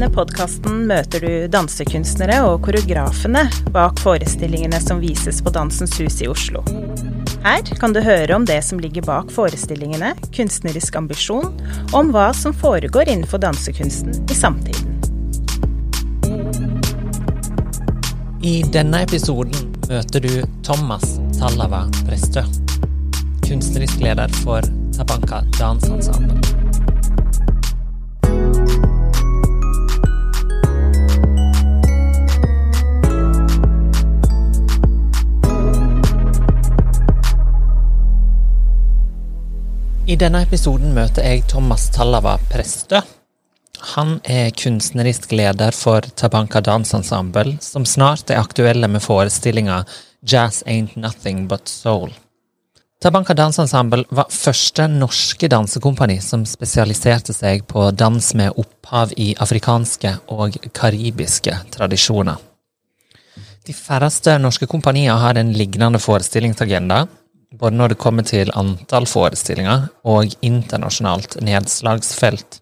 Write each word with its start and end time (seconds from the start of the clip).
denne 0.00 0.14
podkasten 0.14 0.86
møter 0.88 1.20
du 1.20 1.32
dansekunstnere 1.52 2.38
og 2.48 2.62
koreografene 2.64 3.42
bak 3.74 3.98
forestillingene 4.00 4.78
som 4.80 4.96
vises 5.02 5.42
på 5.44 5.52
Dansens 5.52 5.92
Hus 6.00 6.22
i 6.24 6.28
Oslo. 6.30 6.62
Her 7.44 7.60
kan 7.76 7.92
du 7.92 8.00
høre 8.00 8.32
om 8.32 8.46
det 8.48 8.62
som 8.64 8.80
ligger 8.80 9.04
bak 9.04 9.28
forestillingene, 9.34 10.14
kunstnerisk 10.32 10.96
ambisjon, 10.96 11.52
og 11.90 11.98
om 12.00 12.14
hva 12.14 12.30
som 12.32 12.56
foregår 12.56 13.12
innenfor 13.12 13.42
dansekunsten 13.44 14.16
i 14.24 14.38
samtiden. 14.38 14.96
I 18.40 18.54
denne 18.72 19.02
episoden 19.04 19.76
møter 19.90 20.24
du 20.24 20.32
Thomas 20.64 21.18
Tallava 21.36 21.84
Prestø, 22.06 22.46
kunstnerisk 23.44 24.00
leder 24.00 24.32
for 24.40 24.64
Tabanka 24.96 25.44
Dansensemble. 25.60 26.59
I 40.10 40.16
denne 40.18 40.40
episoden 40.42 40.90
møter 40.90 41.22
jeg 41.22 41.44
Thomas 41.46 41.84
Tallava 41.94 42.32
Prestø. 42.50 42.98
Han 43.92 44.16
er 44.26 44.48
kunstnerisk 44.58 45.30
leder 45.38 45.70
for 45.76 46.02
Tabanka 46.18 46.58
Dance 46.66 46.96
Ensemble, 46.98 47.52
som 47.62 47.86
snart 47.86 48.32
er 48.32 48.40
aktuelle 48.42 48.88
med 48.90 49.04
forestillinga 49.04 49.84
Jazz 50.26 50.64
Ain't 50.66 50.96
Nothing 50.98 51.44
But 51.46 51.70
Soul. 51.70 52.10
Tabanka 52.98 53.36
Dance 53.38 53.62
Ensemble 53.62 54.02
var 54.10 54.34
første 54.34 54.88
norske 54.90 55.46
dansekompani 55.46 56.18
som 56.26 56.42
spesialiserte 56.42 57.36
seg 57.36 57.62
på 57.70 57.86
dans 57.94 58.32
med 58.34 58.58
opphav 58.58 59.14
i 59.14 59.30
afrikanske 59.38 60.16
og 60.34 60.58
karibiske 60.74 61.54
tradisjoner. 61.70 62.42
De 63.62 63.78
færreste 63.78 64.40
norske 64.42 64.66
kompanier 64.66 65.22
har 65.22 65.38
en 65.38 65.54
lignende 65.54 66.02
forestillingsagenda, 66.02 67.04
både 67.58 67.76
når 67.76 67.92
det 67.92 68.00
kommer 68.02 68.26
til 68.26 68.50
antall 68.58 69.06
forestillinger 69.10 69.88
og 70.08 70.34
internasjonalt 70.46 71.38
nedslagsfelt. 71.44 72.60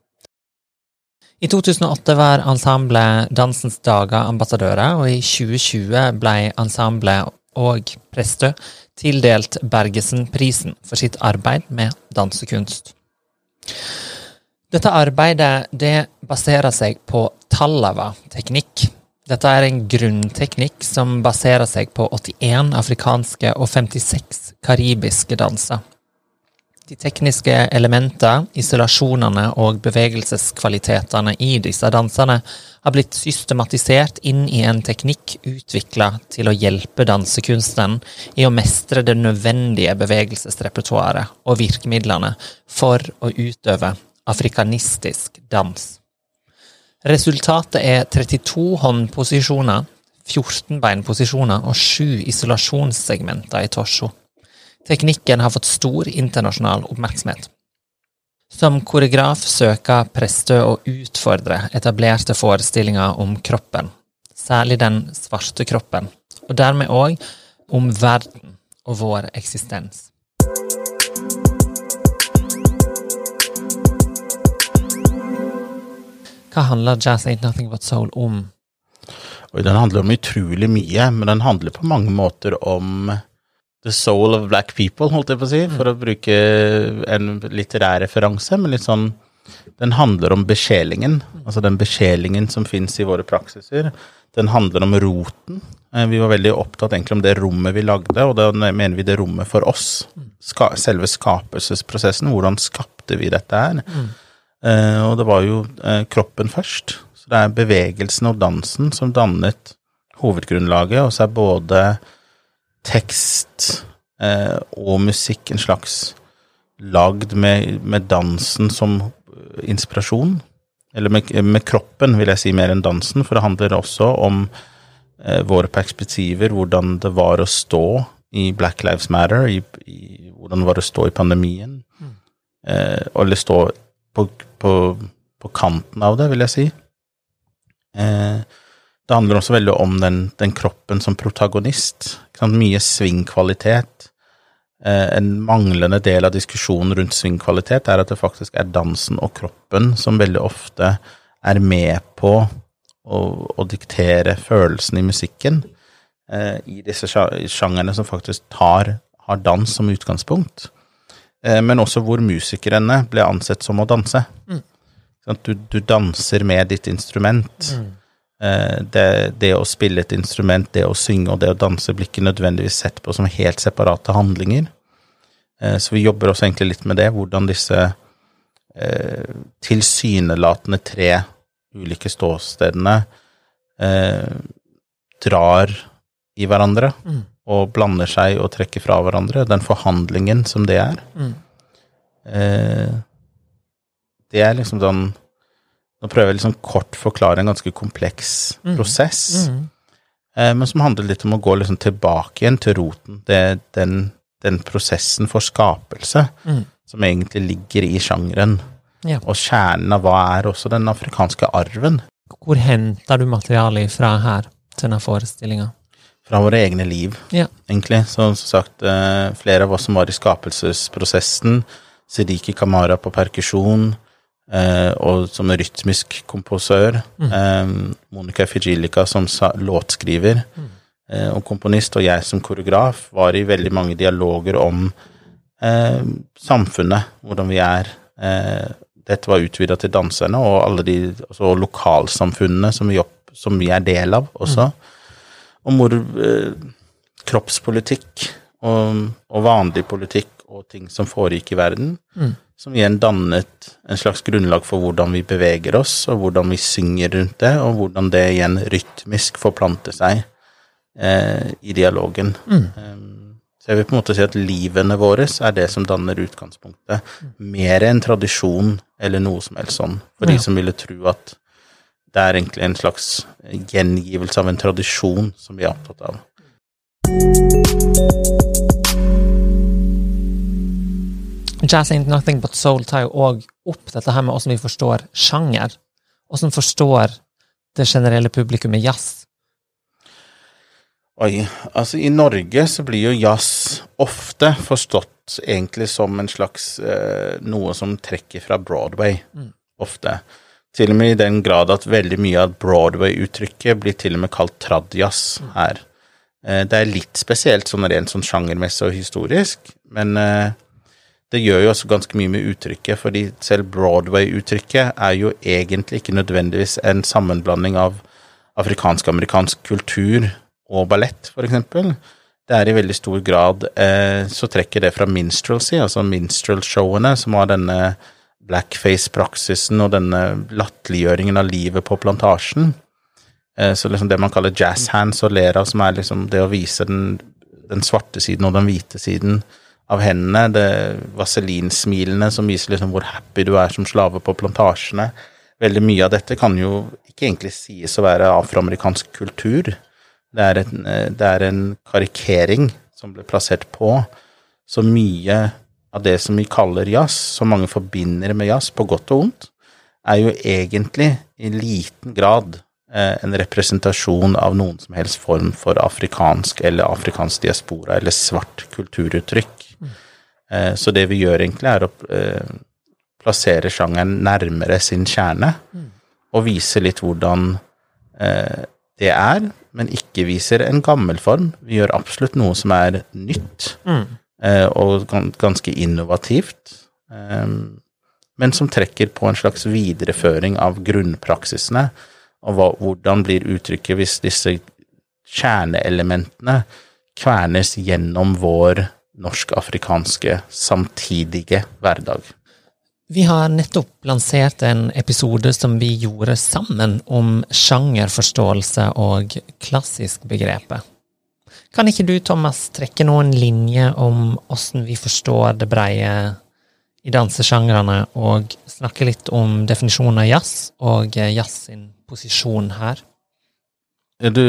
I 1.38 1.46
2008 1.46 2.16
var 2.18 2.42
ensemblet 2.50 3.30
Dansens 3.30 3.78
Dager 3.86 4.26
ambassadører, 4.26 4.98
og 4.98 5.06
i 5.06 5.20
2020 5.22 6.18
ble 6.18 6.50
ensemblet 6.58 7.30
og 7.58 7.94
Prestø 8.14 8.52
tildelt 8.98 9.60
Bergesen-prisen 9.62 10.74
for 10.82 10.98
sitt 10.98 11.18
arbeid 11.22 11.68
med 11.70 11.94
dansekunst. 12.14 12.94
Dette 14.68 14.90
arbeidet 14.92 15.68
det 15.70 16.08
baserer 16.28 16.74
seg 16.74 16.98
på 17.08 17.28
Tallava-teknikk, 17.54 18.88
dette 19.28 19.50
er 19.52 19.66
en 19.66 19.82
grunnteknikk 19.90 20.84
som 20.84 21.18
baserer 21.24 21.68
seg 21.68 21.92
på 21.96 22.08
81 22.16 22.72
afrikanske 22.78 23.52
og 23.56 23.68
56 23.68 24.54
karibiske 24.64 25.36
danser. 25.36 25.84
De 26.88 26.96
tekniske 26.96 27.52
elementene, 27.76 28.46
isolasjonene 28.56 29.50
og 29.60 29.82
bevegelseskvalitetene 29.84 31.34
i 31.44 31.58
disse 31.60 31.90
dansene 31.92 32.38
har 32.40 32.94
blitt 32.94 33.12
systematisert 33.12 34.22
inn 34.30 34.46
i 34.48 34.62
en 34.64 34.80
teknikk 34.86 35.36
utvikla 35.42 36.14
til 36.32 36.48
å 36.48 36.56
hjelpe 36.56 37.04
dansekunsten 37.04 37.98
i 38.40 38.48
å 38.48 38.54
mestre 38.54 39.04
det 39.04 39.18
nødvendige 39.20 39.98
bevegelsesrepertoaret 40.00 41.36
og 41.44 41.60
virkemidlene 41.60 42.32
for 42.64 43.04
å 43.20 43.34
utøve 43.36 43.92
afrikanistisk 44.32 45.42
dans. 45.52 45.97
Resultatet 47.06 47.78
er 47.78 48.08
32 48.10 48.80
håndposisjoner, 48.82 49.84
14 50.26 50.80
beinposisjoner 50.82 51.62
og 51.70 51.76
7 51.78 52.24
isolasjonssegmenter 52.26 53.62
i 53.62 53.70
torso. 53.70 54.10
Teknikken 54.88 55.44
har 55.44 55.52
fått 55.54 55.68
stor 55.68 56.08
internasjonal 56.10 56.82
oppmerksomhet. 56.90 57.46
Som 58.50 58.80
koreograf 58.80 59.44
søker 59.46 60.08
Prestø 60.10 60.58
å 60.64 60.76
utfordre 60.88 61.68
etablerte 61.76 62.34
forestillinger 62.34 63.20
om 63.20 63.36
kroppen, 63.46 63.92
særlig 64.34 64.80
den 64.80 65.02
svarte 65.14 65.68
kroppen, 65.68 66.08
og 66.48 66.56
dermed 66.56 66.90
òg 66.90 67.20
om 67.68 67.92
verden 67.92 68.56
og 68.88 68.98
vår 69.04 69.30
eksistens. 69.38 70.07
Hva 76.58 76.72
handler 76.72 76.96
Jazz 76.98 77.22
Ain't 77.30 77.44
Nothing 77.46 77.68
But 77.70 77.84
Soul 77.86 78.08
om? 78.18 78.48
Og 79.52 79.62
den 79.62 79.76
handler 79.78 80.02
om 80.02 80.10
utrolig 80.10 80.66
mye, 80.66 81.04
men 81.14 81.30
den 81.30 81.44
handler 81.44 81.70
på 81.70 81.86
mange 81.86 82.10
måter 82.10 82.56
om 82.66 83.12
the 83.86 83.92
soul 83.94 84.34
of 84.34 84.48
black 84.50 84.74
people, 84.74 85.06
holdt 85.12 85.30
jeg 85.30 85.38
på 85.38 85.46
å 85.46 85.52
si, 85.52 85.62
for 85.70 85.92
å 85.92 85.94
bruke 86.00 86.34
en 87.14 87.38
litterær 87.54 88.02
referanse, 88.02 88.58
men 88.58 88.74
litt 88.74 88.88
sånn 88.88 89.12
Den 89.78 89.94
handler 89.94 90.34
om 90.34 90.42
besjelingen, 90.44 91.20
altså 91.46 91.62
den 91.62 91.78
besjelingen 91.78 92.50
som 92.50 92.66
fins 92.66 92.98
i 92.98 93.06
våre 93.06 93.22
praksiser. 93.22 93.92
Den 94.34 94.50
handler 94.50 94.82
om 94.82 94.96
roten. 95.00 95.62
Eh, 95.94 96.04
vi 96.10 96.18
var 96.18 96.32
veldig 96.34 96.52
opptatt 96.52 96.92
egentlig 96.92 97.14
om 97.16 97.22
det 97.22 97.38
rommet 97.38 97.76
vi 97.76 97.86
lagde, 97.86 98.24
og 98.26 98.34
da 98.36 98.50
mener 98.52 98.98
vi 98.98 99.06
det 99.06 99.16
rommet 99.22 99.48
for 99.48 99.64
oss. 99.64 100.08
Selve 100.42 101.06
skapelsesprosessen. 101.06 102.28
Hvordan 102.34 102.58
skapte 102.60 103.16
vi 103.16 103.30
dette 103.32 103.62
her? 103.62 103.80
Eh, 104.64 105.00
og 105.06 105.18
det 105.20 105.26
var 105.28 105.44
jo 105.46 105.62
eh, 105.84 106.04
kroppen 106.10 106.50
først. 106.50 106.98
Så 107.14 107.30
det 107.30 107.42
er 107.42 107.56
bevegelsen 107.60 108.30
og 108.32 108.40
dansen 108.42 108.92
som 108.96 109.12
dannet 109.14 109.74
hovedgrunnlaget, 110.18 111.02
og 111.04 111.12
så 111.14 111.26
er 111.26 111.34
både 111.34 111.82
tekst 112.86 113.84
eh, 114.22 114.56
og 114.78 115.02
musikk 115.04 115.52
en 115.52 115.62
slags 115.62 115.98
lagd 116.78 117.34
med, 117.38 117.82
med 117.82 118.06
dansen 118.10 118.70
som 118.70 119.00
inspirasjon. 119.62 120.38
Eller 120.94 121.12
med, 121.12 121.30
med, 121.44 121.62
kroppen, 121.68 122.16
vil 122.18 122.30
jeg 122.32 122.42
si, 122.42 122.52
mer 122.56 122.72
enn 122.72 122.82
dansen, 122.82 123.24
for 123.26 123.36
det 123.36 123.44
handler 123.44 123.76
også 123.76 124.08
om 124.24 124.46
eh, 125.22 125.42
våre 125.46 125.70
perspektiver, 125.70 126.54
hvordan 126.54 126.96
det 127.02 127.12
var 127.14 127.42
å 127.42 127.48
stå 127.48 127.84
i 128.38 128.50
Black 128.56 128.82
Lives 128.86 129.08
Matter, 129.12 129.46
i, 129.48 129.60
i, 129.86 130.30
hvordan 130.34 130.62
det 130.62 130.70
var 130.70 130.80
å 130.80 130.86
stå 130.88 131.06
i 131.08 131.14
pandemien, 131.14 131.78
mm. 132.00 132.14
eh, 132.72 133.04
eller 133.20 133.38
stå 133.38 133.60
på, 134.16 134.26
på, 134.58 134.72
på, 135.40 135.50
kanten 135.54 136.02
av 136.02 136.18
det, 136.18 136.28
vil 136.32 136.44
jeg 136.44 136.54
si. 136.54 136.66
Eh, 137.98 138.38
det 139.08 139.16
handler 139.16 139.40
også 139.40 139.56
veldig 139.56 139.74
om 139.80 139.96
den, 140.02 140.20
den 140.36 140.52
kroppen 140.52 141.00
som 141.00 141.16
protagonist. 141.16 142.18
Mye 142.42 142.80
svingkvalitet. 142.82 144.10
Eh, 144.84 145.16
en 145.16 145.32
manglende 145.42 145.98
del 146.04 146.28
av 146.28 146.34
diskusjonen 146.34 146.94
rundt 146.98 147.16
svingkvalitet 147.16 147.88
er 147.88 148.02
at 148.02 148.12
det 148.12 148.20
faktisk 148.20 148.54
er 148.58 148.68
dansen 148.70 149.18
og 149.24 149.32
kroppen 149.38 149.94
som 149.98 150.20
veldig 150.20 150.42
ofte 150.44 150.92
er 151.48 151.60
med 151.62 152.04
på 152.18 152.34
å, 153.08 153.18
å 153.48 153.66
diktere 153.66 154.36
følelsen 154.38 155.00
i 155.00 155.06
musikken. 155.08 155.62
Eh, 156.30 156.58
I 156.68 156.82
disse 156.86 157.08
sjangerne 157.08 157.94
som 157.96 158.06
faktisk 158.06 158.44
tar, 158.52 158.98
har 159.26 159.42
dans 159.42 159.74
som 159.74 159.88
utgangspunkt. 159.90 160.68
Eh, 161.46 161.62
men 161.62 161.80
også 161.80 162.02
hvor 162.04 162.22
musikerne 162.24 163.02
ble 163.10 163.24
ansett 163.24 163.62
som 163.66 163.80
å 163.80 163.86
danse. 163.88 164.24
Mm. 164.48 164.62
Du, 165.44 165.52
du, 165.54 165.80
danser 165.84 166.44
med 166.46 166.70
ditt 166.72 166.88
instrument. 166.90 167.70
Mm. 167.76 167.86
Eh, 168.42 168.76
det, 168.94 169.08
det, 169.38 169.52
å 169.54 169.66
spille 169.68 170.02
et 170.02 170.14
instrument, 170.16 170.68
det 170.72 170.86
å 170.88 170.96
synge 170.96 171.34
og 171.34 171.42
det 171.42 171.52
å 171.52 171.58
danse 171.58 171.94
blir 171.94 172.08
ikke 172.08 172.24
nødvendigvis 172.24 172.80
sett 172.84 173.02
på 173.04 173.14
som 173.14 173.28
helt 173.30 173.62
separate 173.62 174.14
handlinger. 174.16 174.70
Eh, 175.60 175.78
så 175.78 175.94
vi 175.94 176.06
jobber 176.06 176.32
også 176.32 176.48
egentlig 176.48 176.72
litt 176.72 176.86
med 176.88 177.00
det, 177.00 177.10
hvordan 177.14 177.50
disse 177.50 177.90
tilsynelatende 179.64 180.78
tre 180.86 181.08
ulike 181.74 182.06
ståstedene 182.12 182.92
drar 185.24 185.72
i 186.38 186.46
hverandre. 186.46 186.92
Mm 187.04 187.24
og 187.48 187.70
blander 187.74 188.08
seg 188.10 188.38
og 188.42 188.50
trekker 188.54 188.82
fra 188.84 188.98
hverandre. 189.04 189.46
Den 189.48 189.64
forhandlingen 189.64 190.44
som 190.48 190.66
det 190.68 190.78
er. 190.82 191.00
Mm. 191.16 191.32
Eh, 192.28 192.98
det 194.28 194.44
er 194.44 194.58
liksom 194.58 194.82
sånn 194.82 195.08
Nå 195.98 196.06
prøver 196.06 196.30
jeg 196.30 196.36
liksom 196.36 196.52
kort 196.62 196.94
forklare 196.94 197.42
en 197.42 197.48
ganske 197.50 197.72
kompleks 197.74 198.28
mm. 198.62 198.76
prosess, 198.78 199.48
mm. 199.50 199.64
Eh, 200.38 200.52
men 200.54 200.68
som 200.70 200.84
handler 200.84 201.08
litt 201.08 201.24
om 201.26 201.32
å 201.34 201.40
gå 201.42 201.56
liksom 201.58 201.80
tilbake 201.82 202.44
igjen 202.44 202.58
til 202.62 202.76
roten. 202.78 203.16
Det, 203.26 203.58
den, 203.74 204.12
den 204.44 204.60
prosessen 204.62 205.26
for 205.26 205.42
skapelse 205.42 206.22
mm. 206.44 206.60
som 206.86 207.06
egentlig 207.08 207.42
ligger 207.48 207.88
i 207.88 207.98
sjangeren. 207.98 208.54
Ja. 209.02 209.18
Og 209.24 209.34
kjernen 209.34 209.96
av 209.96 210.06
hva 210.06 210.20
er 210.36 210.46
også 210.46 210.70
den 210.70 210.86
afrikanske 210.92 211.50
arven. 211.50 211.98
Hvor 212.38 212.62
henter 212.62 213.18
du 213.18 213.26
materialet 213.26 213.90
fra 213.90 214.12
her 214.22 214.46
til 214.76 214.86
denne 214.86 215.02
forestillinga? 215.02 215.72
Fra 216.28 216.40
våre 216.44 216.60
egne 216.60 216.84
liv, 216.84 217.16
ja. 217.32 217.46
egentlig. 217.68 218.02
Så 218.06 218.22
som 218.22 218.36
sagt, 218.36 218.82
eh, 218.82 219.32
flere 219.38 219.64
av 219.64 219.72
oss 219.72 219.86
som 219.88 219.96
var 219.96 220.10
i 220.10 220.16
skapelsesprosessen, 220.16 221.62
Sidiki 222.08 222.52
Kamara 222.56 222.96
på 222.96 223.12
perkusjon, 223.12 223.94
eh, 224.52 224.90
og 224.96 225.28
som 225.32 225.50
rytmisk 225.50 226.22
komposør. 226.26 227.00
Eh, 227.20 227.70
Monica 228.14 228.46
Fijilika 228.46 229.06
som 229.06 229.26
låtskriver 229.60 230.42
eh, 231.10 231.30
og 231.32 231.44
komponist, 231.44 231.96
og 231.96 232.04
jeg 232.04 232.24
som 232.24 232.40
koreograf, 232.40 233.08
var 233.12 233.36
i 233.36 233.46
veldig 233.48 233.72
mange 233.72 233.96
dialoger 233.96 234.56
om 234.60 234.90
eh, 235.62 236.02
samfunnet, 236.38 237.16
hvordan 237.24 237.48
vi 237.48 237.60
er. 237.64 237.88
Eh, 238.20 238.68
dette 239.08 239.30
var 239.30 239.40
utvida 239.40 239.76
til 239.80 239.92
danserne 239.92 240.36
og 240.36 240.58
alle 240.66 240.84
de 240.84 240.96
altså 241.30 241.54
lokalsamfunnene 241.56 242.72
som 242.76 242.90
vi, 242.92 242.98
opp, 243.00 243.32
som 243.32 243.56
vi 243.60 243.70
er 243.72 243.80
del 243.80 244.16
av 244.18 244.28
også. 244.36 244.68
Om 245.68 245.80
hvor 245.82 245.94
eh, 245.94 246.52
kroppspolitikk 247.28 248.28
og, 248.66 249.06
og 249.28 249.44
vanlig 249.44 249.84
politikk 249.88 250.46
og 250.48 250.64
ting 250.72 250.88
som 250.90 251.06
foregikk 251.08 251.52
i 251.52 251.58
verden, 251.60 251.90
som 252.58 252.74
igjen 252.74 252.98
dannet 252.98 253.68
en 253.88 254.00
slags 254.00 254.24
grunnlag 254.26 254.64
for 254.66 254.82
hvordan 254.82 255.12
vi 255.14 255.22
beveger 255.22 255.76
oss, 255.78 256.08
og 256.10 256.22
hvordan 256.22 256.50
vi 256.50 256.58
synger 256.58 257.12
rundt 257.14 257.36
det, 257.44 257.52
og 257.62 257.76
hvordan 257.78 258.08
det 258.10 258.24
igjen 258.32 258.58
rytmisk 258.72 259.38
forplanter 259.38 259.94
seg 259.94 260.24
eh, 260.98 261.52
i 261.62 261.76
dialogen. 261.76 262.32
Um, 262.48 263.36
så 263.62 263.70
jeg 263.70 263.78
vil 263.78 263.86
på 263.86 263.94
en 263.94 264.00
måte 264.00 264.16
si 264.16 264.24
at 264.24 264.38
livene 264.38 264.96
våre 264.98 265.28
er 265.28 265.54
det 265.54 265.68
som 265.70 265.86
danner 265.86 266.18
utgangspunktet, 266.24 267.14
mer 267.38 267.84
enn 267.86 268.02
tradisjon 268.02 268.78
eller 268.98 269.22
noe 269.22 269.44
som 269.44 269.60
helst 269.60 269.78
sånn, 269.78 269.98
for 270.18 270.30
de 270.30 270.38
som 270.42 270.58
ville 270.58 270.74
tro 270.74 270.98
at 271.12 271.36
det 272.14 272.22
er 272.22 272.38
egentlig 272.38 272.64
en 272.64 272.76
slags 272.78 273.08
gjengivelse 273.72 274.40
av 274.40 274.48
en 274.48 274.60
tradisjon 274.60 275.32
som 275.36 275.58
vi 275.58 275.66
er 275.66 275.74
opptatt 275.74 276.00
av. 276.08 276.20
Jazz 281.68 281.92
Ain't 281.92 282.08
Nothing 282.08 282.40
But 282.40 282.54
Soul 282.54 282.84
tar 282.88 283.06
jo 283.06 283.12
òg 283.12 283.44
opp 283.68 283.92
dette 283.92 284.12
her 284.14 284.24
med 284.24 284.34
åssen 284.34 284.54
vi 284.54 284.60
forstår 284.60 285.08
sjanger. 285.12 285.74
Åssen 286.32 286.52
forstår 286.54 287.18
det 287.76 287.88
generelle 287.88 288.30
publikummet 288.32 288.84
jazz. 288.84 289.24
Oi, 291.18 291.42
altså 291.74 291.98
i 291.98 292.10
Norge 292.14 292.66
så 292.70 292.84
blir 292.86 293.08
jo 293.08 293.16
jazz 293.18 293.82
ofte 293.98 294.52
forstått 294.62 295.40
egentlig 295.42 295.88
som 295.90 296.14
en 296.20 296.30
slags 296.30 296.76
eh, 296.78 297.40
noe 297.42 297.74
som 297.74 297.96
trekker 297.98 298.44
fra 298.44 298.58
Broadway, 298.62 299.18
ofte. 299.82 300.20
Til 300.76 300.92
og 300.92 300.98
med 301.00 301.14
i 301.14 301.18
den 301.18 301.40
grad 301.42 301.72
at 301.72 301.88
veldig 301.88 302.18
mye 302.20 302.44
av 302.44 302.56
Broadway-uttrykket 302.60 303.80
blir 303.80 303.96
til 303.98 304.18
og 304.18 304.26
med 304.26 304.32
kalt 304.34 304.56
tradjazz 304.62 305.40
her. 305.56 305.80
Eh, 306.46 306.64
det 306.68 306.78
er 306.78 306.90
litt 306.90 307.18
spesielt 307.18 307.70
sånn 307.70 307.88
rent 307.90 308.12
sånn 308.12 308.26
sjangermessig 308.26 308.86
og 308.90 308.96
historisk, 308.96 309.72
men 309.94 310.16
eh, 310.20 310.52
det 311.32 311.40
gjør 311.42 311.64
jo 311.64 311.72
også 311.72 311.88
ganske 311.90 312.16
mye 312.16 312.32
med 312.32 312.46
uttrykket, 312.52 313.00
fordi 313.00 313.24
selv 313.44 313.68
Broadway-uttrykket 313.74 314.94
er 314.96 315.16
jo 315.18 315.32
egentlig 315.42 316.02
ikke 316.02 316.16
nødvendigvis 316.16 316.78
en 316.88 317.02
sammenblanding 317.04 317.76
av 317.80 317.98
afrikansk-amerikansk 318.58 319.60
kultur 319.68 320.30
og 320.68 320.88
ballett, 320.88 321.30
for 321.34 321.46
eksempel. 321.46 321.92
Det 322.48 322.56
er 322.56 322.70
i 322.70 322.76
veldig 322.78 322.96
stor 322.96 323.20
grad 323.24 323.66
eh, 323.76 324.24
så 324.32 324.48
trekker 324.48 324.86
det 324.86 324.94
fra 324.96 325.08
minstrelsy, 325.08 325.76
altså 325.82 326.04
minstrel-showene, 326.06 327.12
som 327.20 327.36
har 327.36 327.50
denne 327.50 327.78
blackface-praksisen 328.48 329.80
og 329.84 329.92
denne 329.94 330.22
latterliggjøringen 330.56 331.40
av 331.40 331.48
livet 331.50 331.84
på 331.86 331.98
plantasjen. 332.00 332.72
Eh, 333.58 333.74
så 333.74 333.90
liksom 333.90 334.08
det 334.08 334.20
man 334.20 334.32
kaller 334.32 334.54
jazz 334.56 334.88
hands 334.94 335.22
og 335.26 335.34
lera, 335.36 335.64
som 335.68 335.82
er 335.84 335.98
liksom 335.98 336.28
det 336.32 336.42
å 336.44 336.50
vise 336.52 336.86
den, 336.88 337.18
den 337.68 337.84
svarte 337.84 338.22
siden 338.24 338.48
og 338.48 338.54
den 338.56 338.68
hvite 338.70 339.00
siden 339.02 339.42
av 339.88 340.02
hendene, 340.04 340.48
det 340.52 340.68
vaselinsmilene 341.16 342.28
som 342.32 342.48
viser 342.48 342.74
liksom 342.74 342.92
hvor 342.92 343.06
happy 343.08 343.46
du 343.48 343.54
er 343.60 343.72
som 343.72 343.86
slave 343.88 344.20
på 344.20 344.36
plantasjene. 344.36 345.10
Veldig 345.58 345.82
mye 345.82 346.06
av 346.06 346.12
dette 346.14 346.36
kan 346.38 346.54
jo 346.60 346.86
ikke 347.08 347.26
egentlig 347.26 347.54
sies 347.56 347.96
å 347.98 348.04
være 348.04 348.28
afroamerikansk 348.30 349.10
kultur. 349.16 349.72
Det 350.28 350.44
er, 350.44 350.60
en, 350.62 350.84
eh, 350.86 351.06
det 351.10 351.30
er 351.34 351.48
en 351.48 351.62
karikering 351.88 352.68
som 352.98 353.14
ble 353.14 353.24
plassert 353.26 353.66
på. 353.74 353.96
Så 354.68 354.84
mye 354.84 355.48
av 355.94 356.04
det 356.04 356.18
som 356.20 356.36
vi 356.36 356.44
kaller 356.48 356.88
jazz, 356.90 357.16
som 357.38 357.50
mange 357.52 357.68
forbinder 357.70 358.34
med 358.36 358.50
jazz, 358.50 358.70
på 358.70 358.86
godt 358.88 359.12
og 359.14 359.22
vondt, 359.22 359.50
er 360.08 360.22
jo 360.22 360.32
egentlig 360.44 361.10
i 361.38 361.50
liten 361.52 362.14
grad 362.16 362.60
eh, 362.92 363.16
en 363.22 363.36
representasjon 363.40 364.36
av 364.40 364.56
noen 364.56 364.78
som 364.80 364.96
helst 364.96 365.20
form 365.20 365.52
for 365.56 365.80
afrikansk 365.82 366.62
eller 366.64 366.88
afrikansk 366.88 367.44
diaspora 367.44 367.98
eller 367.98 368.14
svart 368.14 368.66
kulturuttrykk. 368.74 369.68
Eh, 370.50 370.72
så 370.80 370.94
det 370.96 371.08
vi 371.10 371.22
gjør 371.22 371.44
egentlig, 371.44 371.68
er 371.68 371.86
å 371.86 371.92
eh, 372.08 372.56
plassere 373.20 373.70
sjangeren 373.72 374.20
nærmere 374.24 374.78
sin 374.80 375.04
kjerne, 375.08 375.52
og 376.32 376.44
vise 376.46 376.80
litt 376.80 377.02
hvordan 377.04 377.54
eh, 378.20 378.64
det 378.98 379.12
er, 379.14 379.50
men 379.76 379.90
ikke 379.94 380.26
viser 380.28 380.64
en 380.66 380.82
gammel 380.84 381.20
form. 381.22 381.52
Vi 381.64 381.78
gjør 381.78 381.94
absolutt 381.96 382.36
noe 382.38 382.56
som 382.58 382.72
er 382.74 383.02
nytt, 383.12 383.74
eh, 383.86 384.04
og 384.38 385.08
ganske 385.40 385.72
innovativt, 385.72 386.74
eh, 387.10 387.46
men 388.38 388.52
som 388.54 388.70
trekker 388.70 389.10
på 389.14 389.26
en 389.26 389.38
slags 389.38 389.66
videreføring 389.66 390.58
av 390.62 390.78
grunnpraksisene, 390.86 391.88
og 392.46 392.78
hvordan 392.78 393.24
blir 393.26 393.46
uttrykket 393.50 393.98
hvis 393.98 394.20
disse 394.22 394.58
kjerneelementene 395.28 396.62
kvernes 397.18 397.74
gjennom 397.82 398.36
vår 398.38 398.84
norsk-afrikanske 399.18 400.40
samtidige 400.48 401.64
hverdag. 401.82 402.22
Vi 403.08 403.24
har 403.24 403.48
nettopp 403.48 404.04
lansert 404.04 404.62
en 404.62 404.90
episode 404.94 405.52
som 405.56 405.78
vi 405.80 405.94
gjorde 405.96 406.36
sammen 406.36 406.98
om 407.06 407.40
sjangerforståelse 407.50 408.90
og 409.00 409.38
klassisk 409.64 410.28
begrepet. 410.28 410.84
Kan 411.74 411.90
ikke 411.90 412.06
du, 412.08 412.14
Thomas, 412.20 412.68
trekke 412.74 413.06
noen 413.08 413.32
linjer 413.34 413.96
om 414.00 414.36
åssen 414.52 414.86
vi 414.88 414.96
forstår 414.98 415.58
det 415.60 415.68
breie 415.70 416.12
i 417.06 417.12
dansesjangrene, 417.14 418.00
og 418.18 418.54
snakke 418.68 419.06
litt 419.08 419.30
om 419.34 419.62
definisjonen 419.68 420.24
av 420.24 420.28
jazz 420.28 420.54
og 420.84 421.16
jazz 421.16 421.68
sin 421.68 421.86
posisjon 422.08 422.72
her? 422.76 423.00
Du, 424.18 424.42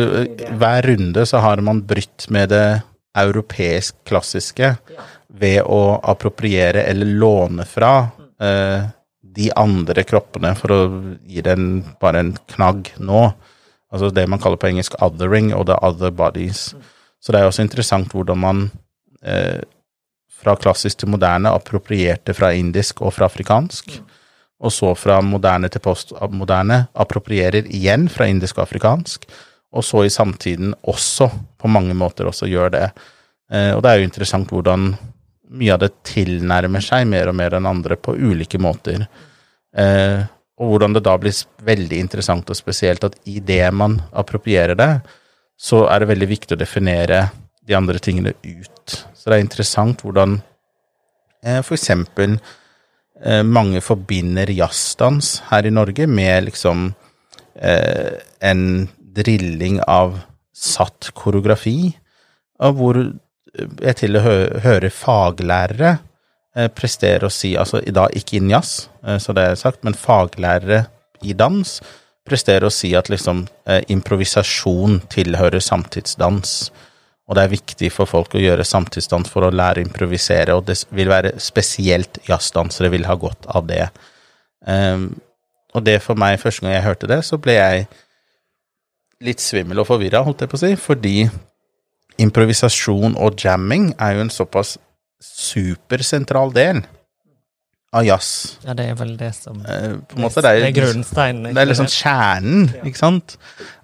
hver 0.57 0.87
runde 0.89 1.25
så 1.29 1.43
har 1.45 1.61
man 1.61 1.83
brytt 1.85 2.25
med 2.33 2.49
det 2.49 2.81
europeisk 3.19 3.99
klassiske 4.07 4.73
ved 5.39 5.61
å 5.61 5.99
appropriere 6.09 6.87
eller 6.89 7.13
låne 7.21 7.65
fra 7.69 7.94
eh, 8.41 8.87
de 9.21 9.49
andre 9.56 10.03
kroppene, 10.07 10.56
for 10.57 10.73
å 10.73 10.79
gi 11.29 11.44
det 11.45 11.53
en, 11.53 11.69
bare 12.01 12.23
en 12.23 12.33
knagg 12.56 12.89
nå. 12.97 13.27
Altså 13.91 14.11
det 14.13 14.27
man 14.29 14.39
kaller 14.39 14.57
på 14.57 14.69
engelsk 14.69 14.95
'othering' 14.99 15.53
og 15.55 15.65
'the 15.65 15.77
other 15.81 16.11
bodies'. 16.11 16.75
Så 17.19 17.31
det 17.31 17.41
er 17.41 17.45
også 17.45 17.61
interessant 17.61 18.11
hvordan 18.11 18.37
man 18.37 18.71
eh, 19.23 19.61
fra 20.41 20.55
klassisk 20.55 20.97
til 20.97 21.09
moderne 21.09 21.51
approprierte 21.51 22.33
fra 22.33 22.53
indisk 22.55 23.01
og 23.01 23.13
fra 23.13 23.25
afrikansk. 23.25 24.01
Og 24.59 24.71
så 24.71 24.95
fra 24.95 25.21
moderne 25.21 25.69
til 25.71 25.79
postmoderne 25.83 26.87
approprierer 26.93 27.67
igjen 27.67 28.09
fra 28.09 28.27
indisk 28.27 28.57
og 28.57 28.67
afrikansk. 28.67 29.25
Og 29.71 29.83
så 29.83 30.03
i 30.03 30.09
samtiden 30.09 30.73
også 30.83 31.29
på 31.57 31.67
mange 31.67 31.93
måter 31.93 32.27
også 32.27 32.47
gjør 32.49 32.73
det. 32.73 32.89
Eh, 33.51 33.71
og 33.75 33.83
det 33.83 33.91
er 33.91 34.01
jo 34.01 34.09
interessant 34.09 34.49
hvordan 34.49 34.93
mye 35.49 35.73
av 35.73 35.81
det 35.81 35.91
tilnærmer 36.05 36.83
seg 36.83 37.07
mer 37.09 37.31
og 37.31 37.37
mer 37.37 37.55
enn 37.57 37.69
andre 37.69 37.97
på 37.97 38.13
ulike 38.13 38.59
måter. 38.61 39.07
Eh, 39.75 40.19
og 40.59 40.73
hvordan 40.73 40.95
det 40.95 41.06
da 41.07 41.16
blir 41.19 41.35
veldig 41.66 42.01
interessant 42.04 42.49
og 42.51 42.57
spesielt 42.57 43.06
at 43.07 43.16
i 43.31 43.39
det 43.39 43.63
man 43.71 43.99
approprierer 44.11 44.75
det, 44.80 44.92
så 45.59 45.85
er 45.92 46.01
det 46.01 46.11
veldig 46.11 46.30
viktig 46.30 46.56
å 46.56 46.59
definere 46.59 47.21
de 47.68 47.75
andre 47.78 47.99
tingene 48.04 48.33
ut. 48.44 48.95
Så 49.16 49.30
det 49.30 49.37
er 49.37 49.44
interessant 49.44 50.04
hvordan 50.04 50.39
eh, 51.44 51.61
for 51.63 51.75
eksempel 51.78 52.37
eh, 52.37 53.44
mange 53.44 53.81
forbinder 53.83 54.51
jazzdans 54.51 55.37
her 55.51 55.68
i 55.68 55.73
Norge 55.73 56.07
med 56.07 56.49
liksom 56.49 56.89
eh, 57.56 58.19
en 58.39 58.63
drilling 59.19 59.80
av 59.87 60.19
satt 60.56 61.11
koreografi, 61.16 61.94
og 62.59 62.75
hvor 62.75 62.99
jeg 62.99 63.95
til 63.97 64.19
og 64.19 64.25
hø 64.25 64.35
hører 64.66 64.92
faglærere 64.94 65.94
eh, 66.56 66.69
prestere 66.73 67.27
å 67.27 67.33
si, 67.33 67.56
altså 67.59 67.81
i 67.83 67.94
dag 67.95 68.13
ikke 68.18 68.39
innen 68.39 68.57
jazz, 68.57 68.89
eh, 69.06 69.19
så 69.21 69.35
det 69.35 69.45
er 69.45 69.59
sagt, 69.59 69.83
men 69.87 69.97
faglærere 69.97 70.85
i 71.25 71.35
dans 71.37 71.79
presterer 72.29 72.68
å 72.68 72.73
si 72.73 72.91
at 72.97 73.09
liksom 73.11 73.45
eh, 73.69 73.81
improvisasjon 73.91 75.01
tilhører 75.11 75.63
samtidsdans, 75.63 76.53
og 77.29 77.37
det 77.37 77.45
er 77.45 77.53
viktig 77.53 77.91
for 77.94 78.09
folk 78.09 78.33
å 78.33 78.41
gjøre 78.41 78.65
samtidsdans 78.65 79.29
for 79.29 79.45
å 79.45 79.53
lære 79.53 79.83
å 79.83 79.85
improvisere, 79.85 80.56
og 80.57 80.65
det 80.69 80.79
vil 80.97 81.11
være 81.11 81.35
spesielt 81.41 82.18
jazzdansere 82.25 82.89
vil 82.94 83.06
ha 83.06 83.13
godt 83.21 83.45
av 83.53 83.68
det. 83.69 83.83
Um, 84.65 85.11
og 85.77 85.85
det 85.85 85.99
for 86.01 86.18
meg, 86.18 86.39
første 86.41 86.65
gang 86.65 86.73
jeg 86.73 86.87
hørte 86.87 87.09
det, 87.11 87.19
så 87.27 87.37
ble 87.37 87.53
jeg 87.53 87.85
litt 89.21 89.44
svimmel 89.44 89.83
og 89.83 89.91
forvirra, 89.91 90.23
holdt 90.25 90.41
jeg 90.41 90.49
på 90.49 90.57
å 90.57 90.63
si, 90.63 90.71
fordi 90.79 91.15
improvisasjon 92.19 93.13
og 93.21 93.37
jamming 93.45 93.91
er 94.01 94.18
jo 94.18 94.25
en 94.25 94.33
såpass 94.33 94.77
supersentral 95.23 96.54
del 96.56 96.81
av 97.92 98.06
jazz. 98.06 98.59
Ja, 98.66 98.76
det 98.78 98.85
er 98.92 98.97
vel 98.99 99.16
det 99.18 99.31
som 99.35 99.59
Eh, 99.66 99.97
på 100.06 100.18
en 100.18 100.26
måte, 100.28 100.44
det 100.45 100.49
er, 100.49 100.61
det 100.61 100.69
er 100.69 100.78
grunnsteinen. 100.78 101.54
det 101.54 101.61
er 101.61 101.69
liksom 101.71 101.90
kjernen, 101.90 102.69
ikke 102.85 103.02
sant? 103.02 103.38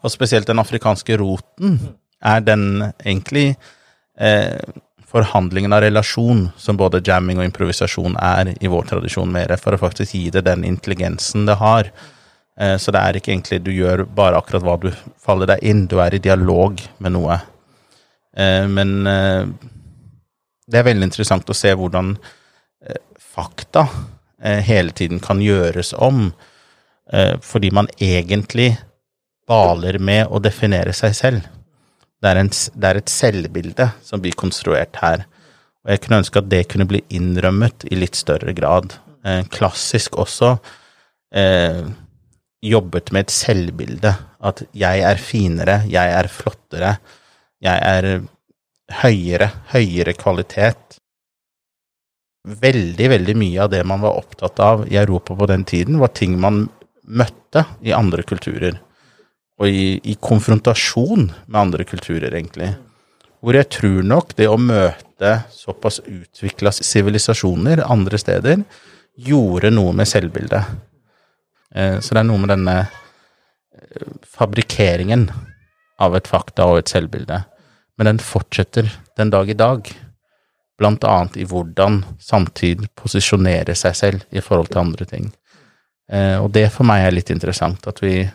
Og 0.04 0.14
spesielt 0.14 0.48
den 0.48 0.62
afrikanske 0.62 1.18
roten 1.18 1.80
er 2.22 2.44
den 2.46 2.92
egentlig 3.04 3.56
eh, 4.18 4.62
forhandlingen 5.10 5.74
av 5.74 5.82
relasjon, 5.86 6.50
som 6.58 6.78
både 6.78 7.02
jamming 7.06 7.40
og 7.40 7.48
improvisasjon 7.48 8.18
er 8.22 8.54
i 8.60 8.72
vår 8.72 8.90
tradisjon 8.92 9.32
mer, 9.32 9.56
for 9.62 9.76
å 9.76 9.82
faktisk 9.82 10.18
gi 10.18 10.30
det 10.34 10.46
den 10.46 10.66
intelligensen 10.68 11.48
det 11.50 11.58
har. 11.62 11.90
Eh, 12.60 12.78
så 12.78 12.94
det 12.94 13.02
er 13.02 13.20
ikke 13.20 13.34
egentlig 13.34 13.62
du 13.66 13.72
gjør 13.74 14.06
bare 14.16 14.40
akkurat 14.40 14.66
hva 14.66 14.78
du 14.82 14.92
faller 15.22 15.50
deg 15.56 15.64
inn, 15.66 15.86
du 15.92 16.00
er 16.04 16.16
i 16.16 16.24
dialog 16.24 16.82
med 17.04 17.16
noe. 17.16 17.40
Eh, 18.38 18.66
men 18.68 19.08
eh, 19.08 19.48
det 20.66 20.80
er 20.80 20.88
veldig 20.88 21.10
interessant 21.10 21.50
å 21.50 21.58
se 21.58 21.72
hvordan 21.78 22.16
eh, 22.16 23.02
fakta 23.22 23.86
eh, 24.42 24.62
hele 24.66 24.96
tiden 24.98 25.22
kan 25.24 25.42
gjøres 25.44 25.94
om, 25.98 26.30
eh, 27.14 27.36
fordi 27.42 27.72
man 27.76 27.90
egentlig 28.02 28.74
baler 29.46 30.00
med 30.02 30.32
å 30.34 30.42
definere 30.42 30.94
seg 30.98 31.16
selv. 31.18 31.52
Det 32.22 32.32
er, 32.32 32.42
en, 32.42 32.50
det 32.50 32.90
er 32.90 33.00
et 33.00 33.12
selvbilde 33.12 33.90
som 34.02 34.22
blir 34.24 34.34
konstruert 34.40 34.98
her. 35.04 35.28
Og 35.86 35.94
jeg 35.94 36.02
kunne 36.02 36.24
ønske 36.24 36.42
at 36.42 36.50
det 36.50 36.64
kunne 36.72 36.88
bli 36.90 37.04
innrømmet 37.14 37.86
i 37.92 38.00
litt 38.00 38.18
større 38.18 38.56
grad. 38.58 38.96
Eh, 39.26 39.44
klassisk 39.54 40.18
også 40.22 40.56
eh, 41.36 41.84
jobbet 42.66 43.12
med 43.14 43.28
et 43.28 43.36
selvbilde. 43.36 44.16
At 44.46 44.66
jeg 44.74 45.04
er 45.06 45.22
finere, 45.22 45.84
jeg 45.92 46.16
er 46.18 46.32
flottere, 46.32 46.96
jeg 47.62 47.86
er 47.86 48.10
høyere, 48.92 49.50
høyere 49.74 50.14
kvalitet. 50.18 51.00
Veldig, 52.46 53.08
veldig 53.10 53.36
mye 53.38 53.64
av 53.64 53.72
det 53.74 53.82
man 53.88 54.04
var 54.04 54.20
opptatt 54.20 54.60
av 54.62 54.86
i 54.92 54.98
Europa 55.02 55.36
på 55.36 55.48
den 55.50 55.64
tiden, 55.66 56.00
var 56.00 56.14
ting 56.14 56.38
man 56.40 56.68
møtte 57.06 57.66
i 57.82 57.94
andre 57.96 58.26
kulturer. 58.26 58.78
Og 59.62 59.72
i, 59.72 59.96
i 60.04 60.18
konfrontasjon 60.20 61.30
med 61.48 61.60
andre 61.60 61.86
kulturer, 61.88 62.34
egentlig. 62.34 62.74
Hvor 63.40 63.56
jeg 63.56 63.70
tror 63.72 64.04
nok 64.06 64.36
det 64.38 64.50
å 64.52 64.60
møte 64.60 65.32
såpass 65.54 66.02
utvikla 66.04 66.74
sivilisasjoner 66.76 67.86
andre 67.88 68.20
steder, 68.20 68.66
gjorde 69.16 69.72
noe 69.72 69.94
med 69.96 70.10
selvbildet. 70.12 70.76
Eh, 71.74 71.98
Så 72.04 72.14
det 72.14 72.22
er 72.22 72.28
noe 72.28 72.42
med 72.42 72.52
denne 72.52 72.78
eh, 72.84 74.10
fabrikkeringen 74.28 75.30
av 76.04 76.18
et 76.18 76.28
fakta 76.28 76.68
og 76.68 76.82
et 76.82 76.92
selvbilde. 76.92 77.46
Men 77.98 78.06
den 78.06 78.20
fortsetter 78.20 78.92
den 79.18 79.30
dag 79.30 79.50
i 79.50 79.54
dag, 79.54 79.88
blant 80.78 81.04
annet 81.04 81.38
i 81.40 81.46
hvordan 81.48 82.02
samtid 82.20 82.88
posisjonerer 83.00 83.78
seg 83.80 83.96
selv 83.96 84.26
i 84.36 84.44
forhold 84.44 84.74
til 84.74 84.82
andre 84.82 85.06
ting. 85.08 85.30
Eh, 86.12 86.36
Og 86.44 86.52
det 86.52 86.68
for 86.74 86.84
meg 86.84 87.06
er 87.06 87.16
litt 87.16 87.32
interessant, 87.32 87.88
at 87.88 88.02
vi 88.04 88.28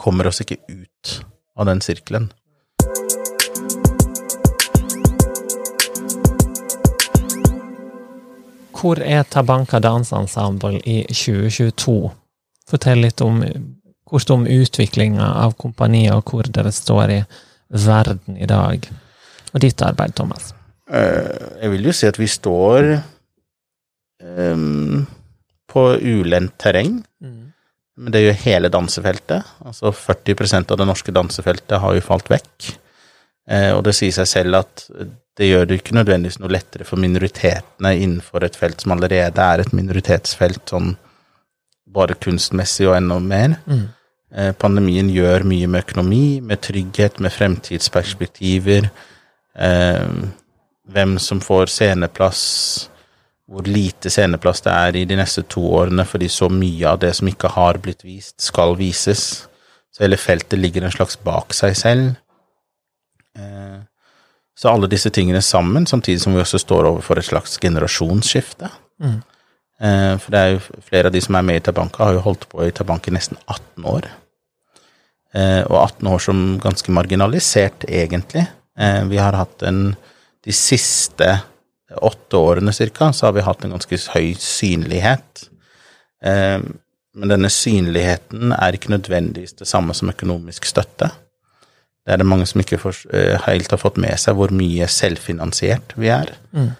kommer 0.00 0.30
oss 0.30 0.40
ikke 0.40 0.62
ut 0.68 1.18
av 1.58 1.68
den 1.68 1.82
sirkelen. 1.84 2.30
Hvor 8.78 9.00
er 9.02 9.26
Tabanka 9.26 9.80
Dansensemble 9.82 10.78
i 10.86 11.02
2022? 11.10 12.12
Fortell 12.70 13.02
litt 13.02 13.20
om 13.20 13.42
om 14.30 14.46
utviklinga 14.46 15.26
av 15.44 15.52
kompaniet, 15.52 16.14
og 16.14 16.30
hvor 16.30 16.46
dere 16.48 16.72
står 16.72 17.10
i 17.10 17.24
verden 17.68 18.36
i 18.36 18.48
dag. 18.48 18.88
Og 19.52 19.60
ditt 19.64 19.82
arbeid, 19.82 20.14
Thomas. 20.16 20.52
Eh, 20.90 21.62
Jeg 21.62 21.70
vil 21.74 21.88
jo 21.88 21.92
si 21.92 22.08
at 22.08 22.18
vi 22.18 22.28
står 22.30 22.90
um, 24.22 25.06
på 25.68 25.84
ulendt 26.00 26.56
terreng. 26.58 27.02
Men 27.98 28.14
det 28.14 28.22
gjør 28.22 28.42
hele 28.44 28.68
dansefeltet. 28.70 29.42
Altså 29.66 29.90
40% 29.90 30.70
av 30.70 30.78
det 30.78 30.86
norske 30.86 31.12
dansefeltet 31.12 31.80
har 31.82 31.96
jo 31.96 32.04
falt 32.04 32.30
vekk. 32.30 32.68
Eh, 33.50 33.72
og 33.74 33.82
det 33.88 33.96
sier 33.98 34.14
seg 34.14 34.28
selv 34.30 34.60
at 34.60 34.84
det 35.38 35.48
gjør 35.48 35.66
det 35.66 35.80
ikke 35.80 35.96
nødvendigvis 35.96 36.38
noe 36.42 36.52
lettere 36.52 36.86
for 36.86 37.00
minoritetene 37.00 37.94
innenfor 37.98 38.44
et 38.46 38.56
felt 38.58 38.82
som 38.82 38.94
allerede 38.94 39.42
er 39.42 39.62
et 39.62 39.74
minoritetsfelt, 39.74 40.64
sånn 40.70 40.96
bare 41.88 42.16
kunstmessig 42.20 42.88
og 42.88 42.96
enda 42.98 43.18
mer. 43.22 43.58
Eh, 43.66 43.86
pandemien 44.60 45.08
gjør 45.10 45.46
mye 45.48 45.66
med 45.66 45.86
økonomi, 45.86 46.40
med 46.44 46.60
trygghet, 46.60 47.20
med 47.20 47.32
fremtidsperspektiver. 47.32 48.90
Eh, 49.58 50.10
hvem 50.88 51.18
som 51.18 51.40
får 51.40 51.66
sceneplass, 51.72 52.42
hvor 53.48 53.64
lite 53.64 54.10
sceneplass 54.12 54.60
det 54.66 54.72
er 54.72 54.96
i 55.00 55.04
de 55.08 55.16
neste 55.16 55.42
to 55.48 55.62
årene, 55.80 56.04
fordi 56.04 56.28
så 56.28 56.50
mye 56.52 56.88
av 56.88 57.00
det 57.00 57.14
som 57.16 57.28
ikke 57.28 57.48
har 57.54 57.80
blitt 57.80 58.04
vist, 58.04 58.36
skal 58.44 58.76
vises. 58.76 59.48
Så 59.92 60.04
hele 60.04 60.20
feltet 60.20 60.60
ligger 60.60 60.84
en 60.84 60.92
slags 60.92 61.16
bak 61.16 61.54
seg 61.56 61.76
selv. 61.76 62.16
Eh, 63.36 63.80
Så 64.58 64.66
alle 64.68 64.88
disse 64.90 65.10
tingene 65.14 65.38
sammen, 65.38 65.86
samtidig 65.86 66.20
som 66.20 66.34
vi 66.34 66.40
også 66.40 66.58
står 66.58 66.88
overfor 66.88 67.18
et 67.18 67.24
slags 67.24 67.58
generasjonsskifte. 67.62 68.66
Eh, 69.02 69.20
For 69.78 70.34
det 70.34 70.38
er 70.40 70.48
jo 70.56 70.80
flere 70.82 71.06
av 71.06 71.12
de 71.14 71.20
som 71.22 71.36
er 71.38 71.44
med 71.46 71.60
i 71.60 71.60
Tabanka, 71.62 72.04
har 72.08 72.16
jo 72.16 72.22
holdt 72.24 72.48
på 72.50 72.64
i 72.66 72.72
Tabanka 72.74 73.12
i 73.12 73.14
nesten 73.14 73.36
18 73.46 73.84
år. 73.86 74.08
Eh, 75.34 75.62
Og 75.68 75.76
18 75.84 76.06
år 76.10 76.18
som 76.24 76.40
ganske 76.62 76.90
marginalisert, 76.92 77.84
egentlig. 77.88 78.46
Eh, 78.78 79.04
Vi 79.08 79.16
har 79.18 79.32
hatt 79.38 79.62
en 79.62 79.96
De 80.44 80.52
siste 80.52 81.40
åtte 82.00 82.36
årene 82.36 82.72
cirka, 82.72 83.12
så 83.12 83.26
har 83.26 83.32
vi 83.32 83.40
hatt 83.42 83.64
en 83.64 83.70
ganske 83.70 83.96
høy 84.14 84.34
synlighet. 84.34 85.48
Eh, 86.24 86.58
Men 87.14 87.28
denne 87.28 87.48
synligheten 87.50 88.52
er 88.52 88.72
ikke 88.72 88.90
nødvendigvis 88.90 89.52
det 89.58 89.66
samme 89.66 89.94
som 89.94 90.08
økonomisk 90.10 90.64
støtte. 90.64 91.10
Det 92.06 92.12
er 92.14 92.16
det 92.16 92.26
mange 92.26 92.46
som 92.46 92.60
ikke 92.60 92.78
eh, 93.12 93.38
helt 93.46 93.70
har 93.70 93.78
fått 93.78 93.96
med 93.98 94.18
seg 94.18 94.34
hvor 94.34 94.50
mye 94.50 94.86
selvfinansiert 94.86 95.94
vi 95.96 96.08
er. 96.08 96.30
Eh, 96.54 96.70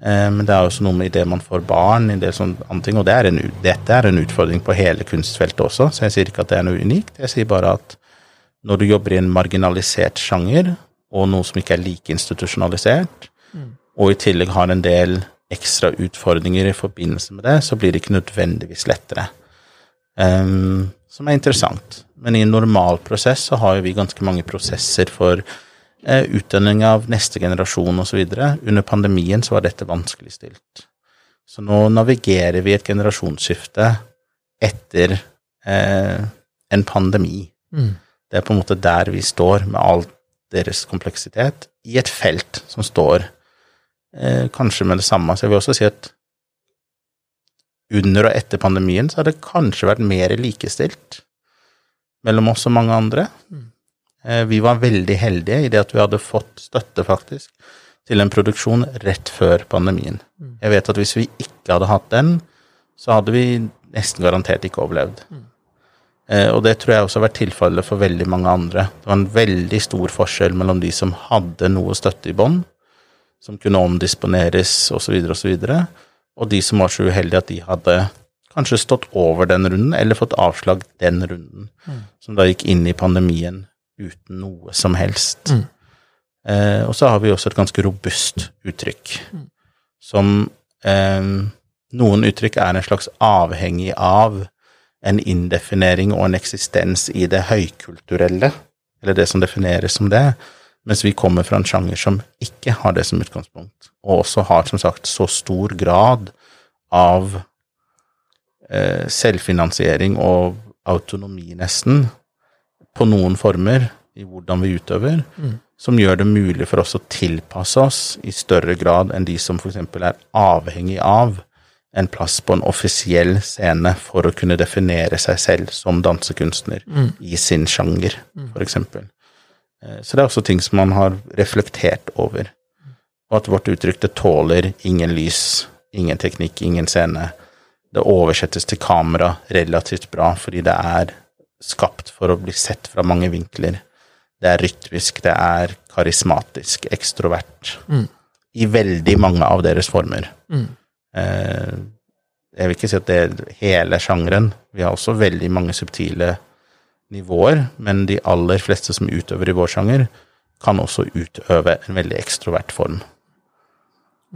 Men 0.00 0.44
det 0.46 0.54
er 0.54 0.62
også 0.62 0.84
noe 0.86 0.94
med 0.94 1.08
idet 1.08 1.24
man 1.26 1.40
får 1.42 1.64
barn, 1.66 2.04
i 2.14 2.18
det 2.22 2.28
sånne 2.36 2.68
andre 2.70 2.84
ting, 2.86 2.98
og 3.00 3.06
det 3.08 3.14
er 3.18 3.28
en, 3.32 3.40
dette 3.64 3.96
er 3.96 4.06
en 4.06 4.20
utfordring 4.20 4.60
på 4.62 4.76
hele 4.78 5.02
kunstfeltet 5.02 5.64
også, 5.64 5.88
så 5.90 6.04
jeg 6.04 6.14
sier 6.14 6.30
ikke 6.30 6.44
at 6.44 6.52
det 6.52 6.60
er 6.60 6.68
noe 6.68 6.78
unikt. 6.78 7.16
Jeg 7.18 7.32
sier 7.32 7.48
bare 7.50 7.72
at 7.80 7.96
når 8.62 8.78
du 8.78 8.84
jobber 8.86 9.16
i 9.16 9.18
en 9.18 9.32
marginalisert 9.34 10.22
sjanger, 10.22 10.70
og 11.10 11.26
noe 11.32 11.46
som 11.48 11.58
ikke 11.58 11.74
er 11.74 11.82
like 11.82 12.14
institusjonalisert, 12.14 13.26
og 13.98 14.12
i 14.14 14.20
tillegg 14.22 14.54
har 14.54 14.70
en 14.70 14.84
del 14.84 15.18
ekstra 15.50 15.90
utfordringer 15.96 16.68
i 16.68 16.76
forbindelse 16.76 17.34
med 17.34 17.46
det, 17.48 17.56
så 17.66 17.76
blir 17.76 17.92
det 17.92 18.04
ikke 18.04 18.14
nødvendigvis 18.18 18.86
lettere. 18.86 19.26
Um, 20.18 20.90
som 21.10 21.28
er 21.28 21.38
interessant. 21.38 22.04
Men 22.18 22.36
i 22.36 22.42
en 22.44 22.52
normal 22.52 23.00
prosess 23.06 23.48
så 23.48 23.58
har 23.62 23.78
jo 23.78 23.86
vi 23.86 23.96
ganske 23.96 24.24
mange 24.26 24.44
prosesser 24.46 25.10
for 25.10 25.40
eh, 25.40 25.56
utdanning 26.06 26.84
av 26.86 27.08
neste 27.10 27.40
generasjon 27.42 27.98
osv. 28.00 28.20
Under 28.62 28.84
pandemien 28.86 29.42
så 29.42 29.56
var 29.56 29.64
dette 29.66 29.88
vanskelig 29.88 30.36
stilt. 30.36 30.84
Så 31.48 31.64
nå 31.64 31.86
navigerer 31.90 32.60
vi 32.62 32.74
et 32.76 32.86
generasjonsskifte 32.86 33.88
etter 34.62 35.16
eh, 35.16 36.20
en 36.70 36.84
pandemi. 36.84 37.48
Det 38.28 38.38
er 38.38 38.44
på 38.44 38.52
en 38.52 38.60
måte 38.60 38.76
der 38.76 39.10
vi 39.12 39.22
står 39.24 39.64
med 39.70 39.80
all 39.80 40.04
deres 40.52 40.84
kompleksitet, 40.88 41.68
i 41.88 41.98
et 42.00 42.08
felt 42.08 42.62
som 42.68 42.84
står 42.84 43.24
eh, 44.16 44.46
kanskje 44.52 44.86
med 44.88 45.00
det 45.00 45.06
samme. 45.08 45.36
Så 45.36 45.46
jeg 45.46 45.52
vil 45.52 45.60
også 45.60 45.76
si 45.76 45.88
at 45.88 46.12
under 47.98 48.28
og 48.28 48.36
etter 48.36 48.60
pandemien 48.60 49.08
så 49.08 49.20
har 49.20 49.30
det 49.30 49.40
kanskje 49.44 49.88
vært 49.88 50.04
mer 50.04 50.34
likestilt 50.36 51.22
mellom 52.28 52.50
oss 52.52 52.66
og 52.68 52.74
mange 52.76 52.96
andre. 52.96 53.28
Eh, 53.48 53.64
Vi 54.50 54.58
var 54.60 54.80
veldig 54.82 55.14
heldige 55.16 55.64
i 55.64 55.68
det 55.72 55.80
at 55.80 55.94
vi 55.94 56.00
hadde 56.02 56.18
fått 56.20 56.60
støtte, 56.60 57.04
faktisk, 57.06 57.48
til 58.08 58.20
en 58.20 58.28
produksjon 58.32 58.84
rett 59.04 59.28
før 59.32 59.64
pandemien. 59.72 60.18
Jeg 60.60 60.70
vet 60.74 60.88
at 60.92 60.98
hvis 61.00 61.14
vi 61.16 61.24
ikke 61.40 61.72
hadde 61.78 61.88
hatt 61.88 62.10
den, 62.12 62.34
så 62.98 63.14
hadde 63.16 63.32
vi 63.32 63.44
nesten 63.94 64.24
garantert 64.26 64.64
ikke 64.68 64.82
overlevd. 64.84 65.22
Eh, 66.28 66.50
Og 66.52 66.62
det 66.64 66.78
tror 66.78 66.92
jeg 66.94 67.06
også 67.06 67.20
har 67.20 67.28
vært 67.28 67.38
tilfellet 67.40 67.84
for 67.86 67.96
veldig 68.02 68.26
mange 68.28 68.48
andre. 68.52 68.88
Det 69.00 69.08
var 69.08 69.16
en 69.16 69.30
veldig 69.32 69.80
stor 69.80 70.12
forskjell 70.12 70.52
mellom 70.52 70.80
de 70.80 70.90
som 70.92 71.14
hadde 71.30 71.70
noe 71.72 71.94
støtte 71.96 72.28
i 72.28 72.36
bånn, 72.36 72.64
som 73.40 73.56
kunne 73.56 73.80
omdisponeres 73.80 74.90
osv., 74.92 75.16
osv., 75.30 75.56
og 76.38 76.48
de 76.52 76.60
som 76.62 76.78
var 76.84 76.92
så 76.92 77.08
uheldige 77.08 77.38
at 77.40 77.48
de 77.48 77.60
hadde 77.64 77.96
kanskje 78.54 78.78
stått 78.78 79.08
over 79.12 79.46
den 79.46 79.64
runden, 79.64 79.94
eller 79.94 80.14
fått 80.14 80.36
avslag 80.38 80.82
den 81.00 81.24
runden, 81.26 81.70
som 82.20 82.36
da 82.36 82.44
gikk 82.44 82.64
inn 82.68 82.86
i 82.86 82.92
pandemien 82.92 83.66
uten 83.98 84.40
noe 84.42 84.74
som 84.76 84.96
helst. 84.98 85.52
Eh, 86.48 86.82
og 86.86 86.94
så 86.96 87.10
har 87.12 87.22
vi 87.22 87.32
også 87.32 87.50
et 87.50 87.58
ganske 87.58 87.82
robust 87.84 88.50
uttrykk, 88.66 89.18
som 90.00 90.48
eh, 90.84 91.32
Noen 91.88 92.24
uttrykk 92.28 92.58
er 92.60 92.76
en 92.76 92.84
slags 92.84 93.06
avhengig 93.24 93.94
av 93.96 94.42
en 95.00 95.20
indefinering 95.24 96.10
og 96.12 96.26
en 96.26 96.36
eksistens 96.36 97.06
i 97.08 97.24
det 97.30 97.46
høykulturelle, 97.48 98.50
eller 99.00 99.16
det 99.16 99.24
som 99.30 99.40
defineres 99.40 99.96
som 99.96 100.10
det, 100.12 100.34
mens 100.84 101.04
vi 101.04 101.14
kommer 101.16 101.46
fra 101.48 101.56
en 101.56 101.66
sjanger 101.68 101.96
som 101.96 102.20
ikke 102.44 102.74
har 102.82 102.92
det 102.96 103.06
som 103.08 103.20
utgangspunkt, 103.24 103.90
og 104.04 104.22
også 104.26 104.44
har 104.50 104.68
som 104.68 104.80
sagt 104.82 105.08
så 105.08 105.24
stor 105.30 105.72
grad 105.80 106.28
av 106.92 107.38
eh, 108.68 109.08
selvfinansiering 109.08 110.16
og 110.20 110.58
autonomi, 110.88 111.54
nesten, 111.56 112.06
på 112.98 113.06
noen 113.06 113.36
former 113.38 113.88
i 114.18 114.24
hvordan 114.26 114.62
vi 114.64 114.74
utøver, 114.74 115.20
som 115.78 115.98
gjør 115.98 116.16
det 116.18 116.26
mulig 116.26 116.66
for 116.66 116.82
oss 116.82 116.96
å 116.98 117.00
tilpasse 117.08 117.78
oss 117.80 117.98
i 118.26 118.32
større 118.34 118.74
grad 118.74 119.12
enn 119.14 119.24
de 119.28 119.36
som 119.38 119.60
f.eks. 119.62 119.76
er 119.78 120.16
avhengig 120.34 120.98
av 120.98 121.38
en 121.96 122.06
plass 122.10 122.40
på 122.44 122.52
en 122.52 122.62
offisiell 122.66 123.38
scene 123.40 123.94
for 123.96 124.26
å 124.26 124.32
kunne 124.34 124.58
definere 124.58 125.18
seg 125.18 125.38
selv 125.38 125.70
som 125.72 126.02
dansekunstner 126.04 126.82
i 127.20 127.36
sin 127.38 127.64
sjanger, 127.66 128.18
f.eks. 128.54 128.76
Eh, 128.76 130.00
Så 130.02 130.16
det 130.16 130.22
er 130.22 130.26
også 130.28 130.42
ting 130.44 130.60
som 130.60 130.76
man 130.82 130.92
har 130.92 131.16
reflektert 131.38 132.10
over. 132.16 132.50
Og 133.30 133.36
at 133.38 133.48
vårt 133.48 133.68
uttrykk 133.68 134.00
det 134.00 134.14
tåler 134.18 134.72
ingen 134.82 135.14
lys, 135.14 135.68
ingen 135.92 136.18
teknikk, 136.18 136.62
ingen 136.62 136.86
scene. 136.86 137.30
Det 137.94 138.02
oversettes 138.02 138.64
til 138.68 138.78
kamera 138.78 139.36
relativt 139.48 140.10
bra 140.10 140.34
fordi 140.34 140.60
det 140.66 140.74
er 140.74 141.14
skapt 141.62 142.12
for 142.14 142.30
å 142.30 142.38
bli 142.40 142.54
sett 142.54 142.88
fra 142.90 143.04
mange 143.06 143.30
vinkler. 143.32 143.80
Det 144.38 144.50
er 144.52 144.62
rytmisk, 144.62 145.22
det 145.24 145.34
er 145.34 145.74
karismatisk, 145.90 146.86
ekstrovert. 146.94 147.78
I 148.54 148.66
veldig 148.66 149.16
mange 149.18 149.46
av 149.46 149.62
deres 149.66 149.90
former. 149.90 150.30
Eh, 151.18 151.78
jeg 152.58 152.68
vil 152.68 152.76
ikke 152.76 152.90
si 152.90 152.98
at 152.98 153.06
det 153.06 153.18
er 153.22 153.56
hele 153.60 153.98
sjangeren. 154.02 154.52
Vi 154.74 154.82
har 154.82 154.94
også 154.94 155.16
veldig 155.18 155.50
mange 155.50 155.74
subtile 155.76 156.36
nivåer, 157.10 157.68
men 157.78 158.06
de 158.06 158.18
aller 158.24 158.58
fleste 158.58 158.92
som 158.92 159.08
utøver 159.08 159.50
i 159.50 159.56
vår 159.56 159.74
sjanger, 159.74 160.08
kan 160.62 160.80
også 160.82 161.06
utøve 161.14 161.78
en 161.86 161.94
veldig 161.94 162.18
ekstrovert 162.18 162.74
form. 162.74 163.00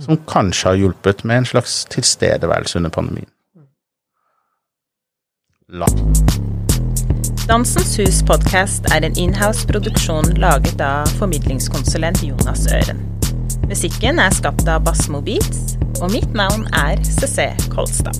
Som 0.01 0.23
kanskje 0.25 0.71
har 0.71 0.81
hjulpet 0.81 1.25
med 1.25 1.43
en 1.43 1.51
slags 1.51 1.83
tilstedeværelse 1.93 2.79
under 2.79 2.95
pandemien. 2.95 3.29
La. 5.69 5.89
Dansens 7.53 7.99
Hus 8.01 8.23
podkast 8.25 8.87
er 8.97 9.05
en 9.05 9.17
inhouse-produksjon 9.21 10.31
laget 10.41 10.81
av 10.81 11.11
formidlingskonsulent 11.19 12.23
Jonas 12.25 12.63
Øren. 12.73 13.03
Musikken 13.69 14.23
er 14.25 14.33
skapt 14.33 14.65
av 14.73 14.87
Bassmo 14.87 15.21
Beats, 15.21 15.77
og 16.01 16.15
mitt 16.15 16.33
navn 16.33 16.65
er 16.73 16.97
CC 17.05 17.51
Kolstad. 17.75 18.17